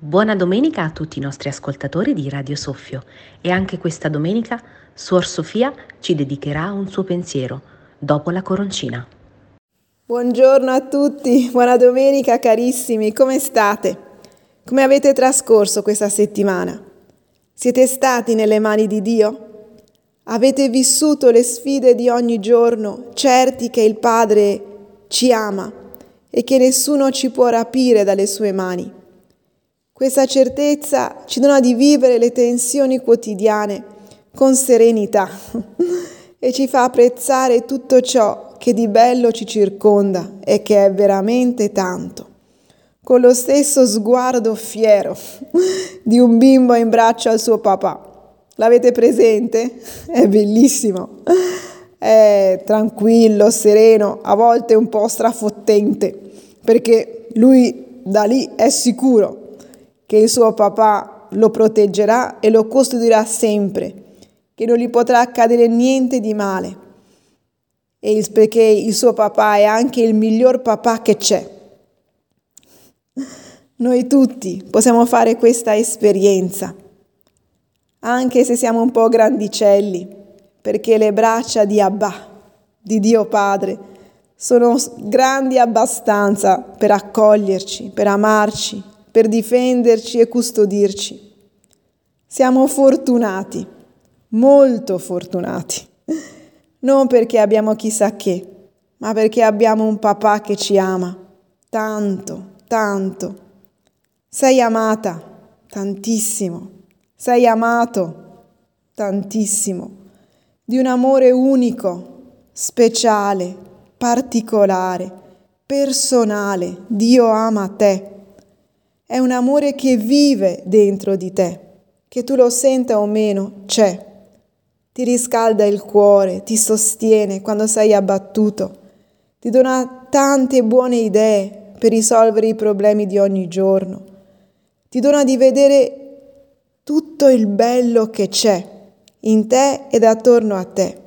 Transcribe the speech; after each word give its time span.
Buona 0.00 0.36
domenica 0.36 0.84
a 0.84 0.90
tutti 0.90 1.18
i 1.18 1.20
nostri 1.20 1.48
ascoltatori 1.48 2.14
di 2.14 2.28
Radio 2.28 2.54
Soffio 2.54 3.02
e 3.40 3.50
anche 3.50 3.78
questa 3.78 4.08
domenica 4.08 4.62
Suor 4.94 5.26
Sofia 5.26 5.74
ci 5.98 6.14
dedicherà 6.14 6.70
un 6.70 6.88
suo 6.88 7.02
pensiero 7.02 7.60
dopo 7.98 8.30
la 8.30 8.42
coroncina. 8.42 9.04
Buongiorno 10.06 10.70
a 10.70 10.82
tutti, 10.82 11.48
buona 11.50 11.76
domenica 11.76 12.38
carissimi, 12.38 13.12
come 13.12 13.40
state? 13.40 13.98
Come 14.64 14.84
avete 14.84 15.12
trascorso 15.12 15.82
questa 15.82 16.08
settimana? 16.08 16.80
Siete 17.52 17.88
stati 17.88 18.36
nelle 18.36 18.60
mani 18.60 18.86
di 18.86 19.02
Dio? 19.02 19.46
Avete 20.26 20.68
vissuto 20.68 21.32
le 21.32 21.42
sfide 21.42 21.96
di 21.96 22.08
ogni 22.08 22.38
giorno, 22.38 23.06
certi 23.14 23.68
che 23.68 23.80
il 23.80 23.98
Padre 23.98 24.62
ci 25.08 25.32
ama 25.32 25.72
e 26.30 26.44
che 26.44 26.56
nessuno 26.56 27.10
ci 27.10 27.30
può 27.30 27.48
rapire 27.48 28.04
dalle 28.04 28.28
sue 28.28 28.52
mani. 28.52 28.94
Questa 29.98 30.26
certezza 30.26 31.24
ci 31.24 31.40
dona 31.40 31.58
di 31.58 31.74
vivere 31.74 32.18
le 32.18 32.30
tensioni 32.30 33.00
quotidiane 33.00 33.82
con 34.32 34.54
serenità 34.54 35.28
e 36.38 36.52
ci 36.52 36.68
fa 36.68 36.84
apprezzare 36.84 37.64
tutto 37.64 38.00
ciò 38.00 38.54
che 38.58 38.74
di 38.74 38.86
bello 38.86 39.32
ci 39.32 39.44
circonda 39.44 40.34
e 40.44 40.62
che 40.62 40.84
è 40.84 40.92
veramente 40.92 41.72
tanto. 41.72 42.28
Con 43.02 43.20
lo 43.20 43.34
stesso 43.34 43.84
sguardo 43.88 44.54
fiero 44.54 45.16
di 46.04 46.20
un 46.20 46.38
bimbo 46.38 46.74
in 46.74 46.90
braccio 46.90 47.30
al 47.30 47.40
suo 47.40 47.58
papà. 47.58 48.36
L'avete 48.54 48.92
presente? 48.92 49.80
È 50.06 50.28
bellissimo. 50.28 51.22
È 51.98 52.62
tranquillo, 52.64 53.50
sereno, 53.50 54.20
a 54.22 54.36
volte 54.36 54.76
un 54.76 54.88
po' 54.88 55.08
strafottente, 55.08 56.16
perché 56.64 57.26
lui 57.32 58.00
da 58.04 58.22
lì 58.22 58.48
è 58.54 58.68
sicuro 58.68 59.46
che 60.08 60.16
il 60.16 60.30
suo 60.30 60.54
papà 60.54 61.26
lo 61.32 61.50
proteggerà 61.50 62.40
e 62.40 62.48
lo 62.48 62.66
custodirà 62.66 63.26
sempre, 63.26 64.04
che 64.54 64.64
non 64.64 64.78
gli 64.78 64.88
potrà 64.88 65.20
accadere 65.20 65.68
niente 65.68 66.18
di 66.18 66.32
male. 66.32 66.76
E 67.98 68.26
perché 68.32 68.62
il 68.62 68.94
suo 68.94 69.12
papà 69.12 69.56
è 69.56 69.64
anche 69.64 70.00
il 70.00 70.14
miglior 70.14 70.62
papà 70.62 71.02
che 71.02 71.18
c'è. 71.18 71.46
Noi 73.76 74.06
tutti 74.06 74.64
possiamo 74.70 75.04
fare 75.04 75.36
questa 75.36 75.76
esperienza 75.76 76.74
anche 78.00 78.44
se 78.44 78.56
siamo 78.56 78.80
un 78.80 78.90
po' 78.90 79.08
grandicelli, 79.08 80.08
perché 80.60 80.98
le 80.98 81.12
braccia 81.12 81.64
di 81.64 81.80
Abba, 81.80 82.12
di 82.80 83.00
Dio 83.00 83.26
Padre, 83.26 83.96
sono 84.36 84.76
grandi 84.98 85.58
abbastanza 85.58 86.60
per 86.60 86.92
accoglierci, 86.92 87.90
per 87.92 88.06
amarci, 88.06 88.82
per 89.18 89.26
difenderci 89.26 90.20
e 90.20 90.28
custodirci. 90.28 91.34
Siamo 92.24 92.68
fortunati, 92.68 93.66
molto 94.28 94.96
fortunati, 94.98 95.84
non 96.80 97.08
perché 97.08 97.40
abbiamo 97.40 97.74
chissà 97.74 98.14
che, 98.14 98.48
ma 98.98 99.12
perché 99.12 99.42
abbiamo 99.42 99.82
un 99.86 99.98
papà 99.98 100.40
che 100.40 100.54
ci 100.54 100.78
ama, 100.78 101.18
tanto, 101.68 102.50
tanto. 102.68 103.38
Sei 104.28 104.60
amata, 104.60 105.20
tantissimo. 105.66 106.70
Sei 107.16 107.44
amato 107.44 108.44
tantissimo, 108.94 109.90
di 110.64 110.78
un 110.78 110.86
amore 110.86 111.32
unico, 111.32 112.20
speciale, 112.52 113.56
particolare, 113.96 115.12
personale. 115.66 116.84
Dio 116.86 117.26
ama 117.26 117.66
te. 117.66 118.12
È 119.10 119.16
un 119.16 119.30
amore 119.30 119.74
che 119.74 119.96
vive 119.96 120.60
dentro 120.66 121.16
di 121.16 121.32
te, 121.32 121.60
che 122.08 122.24
tu 122.24 122.34
lo 122.34 122.50
senta 122.50 123.00
o 123.00 123.06
meno, 123.06 123.62
c'è. 123.64 124.04
Ti 124.92 125.02
riscalda 125.02 125.64
il 125.64 125.80
cuore, 125.80 126.42
ti 126.42 126.58
sostiene 126.58 127.40
quando 127.40 127.66
sei 127.66 127.94
abbattuto, 127.94 128.76
ti 129.38 129.48
dona 129.48 130.06
tante 130.10 130.62
buone 130.62 130.96
idee 130.96 131.72
per 131.78 131.90
risolvere 131.90 132.48
i 132.48 132.54
problemi 132.54 133.06
di 133.06 133.16
ogni 133.16 133.48
giorno, 133.48 134.02
ti 134.90 135.00
dona 135.00 135.24
di 135.24 135.38
vedere 135.38 136.18
tutto 136.84 137.28
il 137.28 137.46
bello 137.46 138.10
che 138.10 138.28
c'è 138.28 138.62
in 139.20 139.48
te 139.48 139.86
ed 139.88 140.04
attorno 140.04 140.54
a 140.54 140.64
te. 140.64 141.00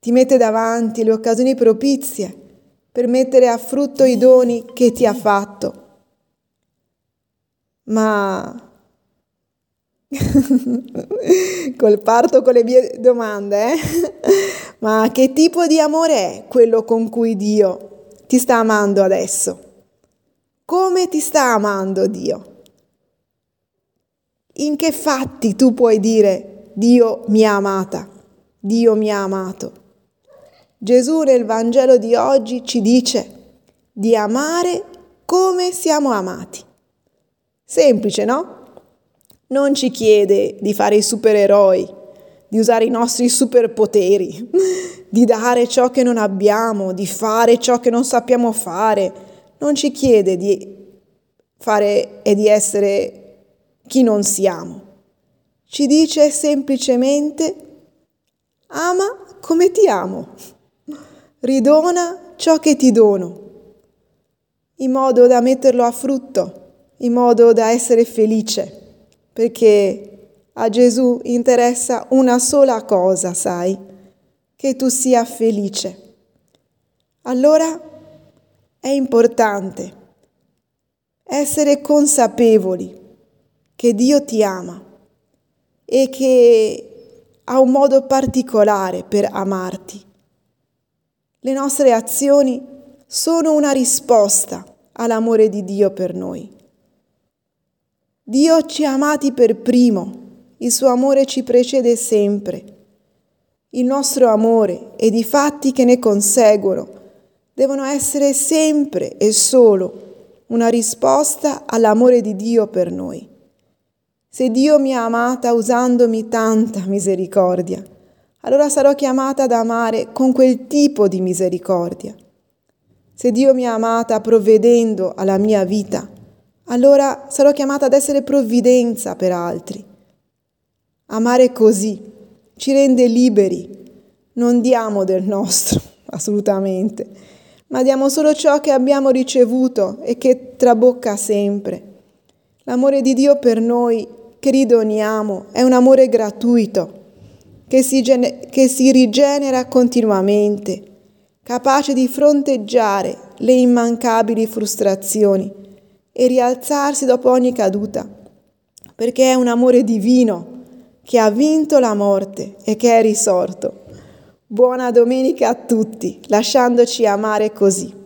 Ti 0.00 0.10
mette 0.10 0.36
davanti 0.36 1.04
le 1.04 1.12
occasioni 1.12 1.54
propizie 1.54 2.36
per 2.90 3.06
mettere 3.06 3.46
a 3.46 3.56
frutto 3.56 4.02
i 4.02 4.18
doni 4.18 4.64
che 4.74 4.90
ti 4.90 5.06
ha 5.06 5.14
fatto. 5.14 5.81
Ma 7.84 8.70
col 11.76 12.02
parto 12.02 12.42
con 12.42 12.52
le 12.52 12.64
mie 12.64 12.96
domande, 12.98 13.72
eh? 13.72 13.76
Ma 14.80 15.08
che 15.12 15.32
tipo 15.32 15.66
di 15.66 15.80
amore 15.80 16.14
è 16.14 16.44
quello 16.48 16.84
con 16.84 17.08
cui 17.08 17.36
Dio 17.36 18.08
ti 18.26 18.38
sta 18.38 18.56
amando 18.56 19.02
adesso? 19.02 19.70
Come 20.64 21.08
ti 21.08 21.20
sta 21.20 21.52
amando 21.52 22.06
Dio? 22.06 22.62
In 24.54 24.76
che 24.76 24.92
fatti 24.92 25.56
tu 25.56 25.72
puoi 25.72 25.98
dire 25.98 26.70
Dio 26.74 27.24
mi 27.28 27.46
ha 27.46 27.56
amata, 27.56 28.08
Dio 28.58 28.94
mi 28.94 29.10
ha 29.10 29.22
amato? 29.22 29.80
Gesù 30.76 31.22
nel 31.22 31.44
Vangelo 31.44 31.96
di 31.96 32.14
oggi 32.14 32.64
ci 32.64 32.80
dice 32.80 33.40
di 33.92 34.16
amare 34.16 34.84
come 35.24 35.72
siamo 35.72 36.10
amati. 36.10 36.70
Semplice, 37.72 38.26
no? 38.26 38.64
Non 39.46 39.72
ci 39.72 39.88
chiede 39.88 40.58
di 40.60 40.74
fare 40.74 40.96
i 40.96 41.00
supereroi, 41.00 41.88
di 42.46 42.58
usare 42.58 42.84
i 42.84 42.90
nostri 42.90 43.30
superpoteri, 43.30 44.50
di 45.08 45.24
dare 45.24 45.66
ciò 45.66 45.90
che 45.90 46.02
non 46.02 46.18
abbiamo, 46.18 46.92
di 46.92 47.06
fare 47.06 47.58
ciò 47.58 47.80
che 47.80 47.88
non 47.88 48.04
sappiamo 48.04 48.52
fare. 48.52 49.10
Non 49.56 49.74
ci 49.74 49.90
chiede 49.90 50.36
di 50.36 50.76
fare 51.56 52.22
e 52.22 52.34
di 52.34 52.46
essere 52.46 53.36
chi 53.86 54.02
non 54.02 54.22
siamo. 54.22 54.80
Ci 55.64 55.86
dice 55.86 56.30
semplicemente 56.30 57.56
ama 58.66 59.38
come 59.40 59.70
ti 59.70 59.88
amo, 59.88 60.34
ridona 61.40 62.34
ciò 62.36 62.58
che 62.58 62.76
ti 62.76 62.92
dono, 62.92 63.40
in 64.74 64.90
modo 64.90 65.26
da 65.26 65.40
metterlo 65.40 65.84
a 65.84 65.90
frutto, 65.90 66.61
in 67.02 67.12
modo 67.12 67.52
da 67.52 67.70
essere 67.70 68.04
felice, 68.04 68.80
perché 69.32 70.08
a 70.54 70.68
Gesù 70.68 71.20
interessa 71.24 72.06
una 72.10 72.38
sola 72.38 72.84
cosa, 72.84 73.32
sai, 73.34 73.78
che 74.54 74.76
tu 74.76 74.88
sia 74.88 75.24
felice. 75.24 75.98
Allora 77.22 77.80
è 78.78 78.88
importante 78.88 80.00
essere 81.24 81.80
consapevoli 81.80 83.00
che 83.74 83.94
Dio 83.94 84.24
ti 84.24 84.42
ama 84.42 84.80
e 85.84 86.08
che 86.08 86.88
ha 87.44 87.58
un 87.58 87.70
modo 87.70 88.06
particolare 88.06 89.02
per 89.02 89.28
amarti. 89.32 90.04
Le 91.40 91.52
nostre 91.52 91.92
azioni 91.92 92.64
sono 93.06 93.52
una 93.52 93.72
risposta 93.72 94.64
all'amore 94.92 95.48
di 95.48 95.64
Dio 95.64 95.90
per 95.90 96.14
noi. 96.14 96.60
Dio 98.24 98.62
ci 98.66 98.84
ha 98.84 98.92
amati 98.92 99.32
per 99.32 99.56
primo, 99.56 100.12
il 100.58 100.70
suo 100.70 100.86
amore 100.86 101.26
ci 101.26 101.42
precede 101.42 101.96
sempre. 101.96 102.62
Il 103.70 103.84
nostro 103.84 104.28
amore 104.28 104.92
ed 104.96 105.16
i 105.16 105.24
fatti 105.24 105.72
che 105.72 105.84
ne 105.84 105.98
conseguono 105.98 106.86
devono 107.52 107.82
essere 107.82 108.32
sempre 108.32 109.16
e 109.16 109.32
solo 109.32 110.44
una 110.48 110.68
risposta 110.68 111.64
all'amore 111.66 112.20
di 112.20 112.36
Dio 112.36 112.68
per 112.68 112.92
noi. 112.92 113.28
Se 114.28 114.50
Dio 114.50 114.78
mi 114.78 114.94
ha 114.94 115.04
amata 115.04 115.52
usandomi 115.52 116.28
tanta 116.28 116.84
misericordia, 116.86 117.82
allora 118.42 118.68
sarò 118.68 118.94
chiamata 118.94 119.42
ad 119.42 119.52
amare 119.52 120.12
con 120.12 120.32
quel 120.32 120.68
tipo 120.68 121.08
di 121.08 121.20
misericordia. 121.20 122.14
Se 123.14 123.32
Dio 123.32 123.52
mi 123.52 123.66
ha 123.66 123.74
amata 123.74 124.20
provvedendo 124.20 125.12
alla 125.16 125.38
mia 125.38 125.64
vita, 125.64 126.08
allora 126.72 127.26
sarò 127.28 127.52
chiamata 127.52 127.86
ad 127.86 127.92
essere 127.92 128.22
provvidenza 128.22 129.14
per 129.14 129.30
altri. 129.30 129.84
Amare 131.06 131.52
così 131.52 132.00
ci 132.56 132.72
rende 132.72 133.06
liberi, 133.06 133.68
non 134.34 134.62
diamo 134.62 135.04
del 135.04 135.22
nostro, 135.22 135.80
assolutamente, 136.12 137.06
ma 137.68 137.82
diamo 137.82 138.08
solo 138.08 138.32
ciò 138.32 138.60
che 138.60 138.70
abbiamo 138.70 139.10
ricevuto 139.10 139.98
e 140.00 140.16
che 140.16 140.54
trabocca 140.56 141.16
sempre. 141.16 141.90
L'amore 142.64 143.02
di 143.02 143.12
Dio 143.12 143.38
per 143.38 143.60
noi 143.60 144.08
che 144.38 144.50
ridoniamo 144.50 145.46
è 145.52 145.60
un 145.62 145.72
amore 145.72 146.08
gratuito, 146.08 147.00
che 147.68 147.82
si, 147.82 148.00
gene- 148.00 148.38
che 148.50 148.68
si 148.68 148.90
rigenera 148.92 149.66
continuamente, 149.66 150.82
capace 151.42 151.92
di 151.92 152.08
fronteggiare 152.08 153.18
le 153.38 153.52
immancabili 153.52 154.46
frustrazioni 154.46 155.60
e 156.12 156.26
rialzarsi 156.26 157.06
dopo 157.06 157.30
ogni 157.30 157.52
caduta, 157.52 158.06
perché 158.94 159.30
è 159.30 159.34
un 159.34 159.48
amore 159.48 159.82
divino 159.82 160.60
che 161.02 161.18
ha 161.18 161.30
vinto 161.30 161.78
la 161.78 161.94
morte 161.94 162.56
e 162.64 162.76
che 162.76 162.98
è 162.98 163.02
risorto. 163.02 163.84
Buona 164.46 164.90
domenica 164.90 165.48
a 165.48 165.54
tutti, 165.54 166.20
lasciandoci 166.26 167.06
amare 167.06 167.52
così. 167.52 168.01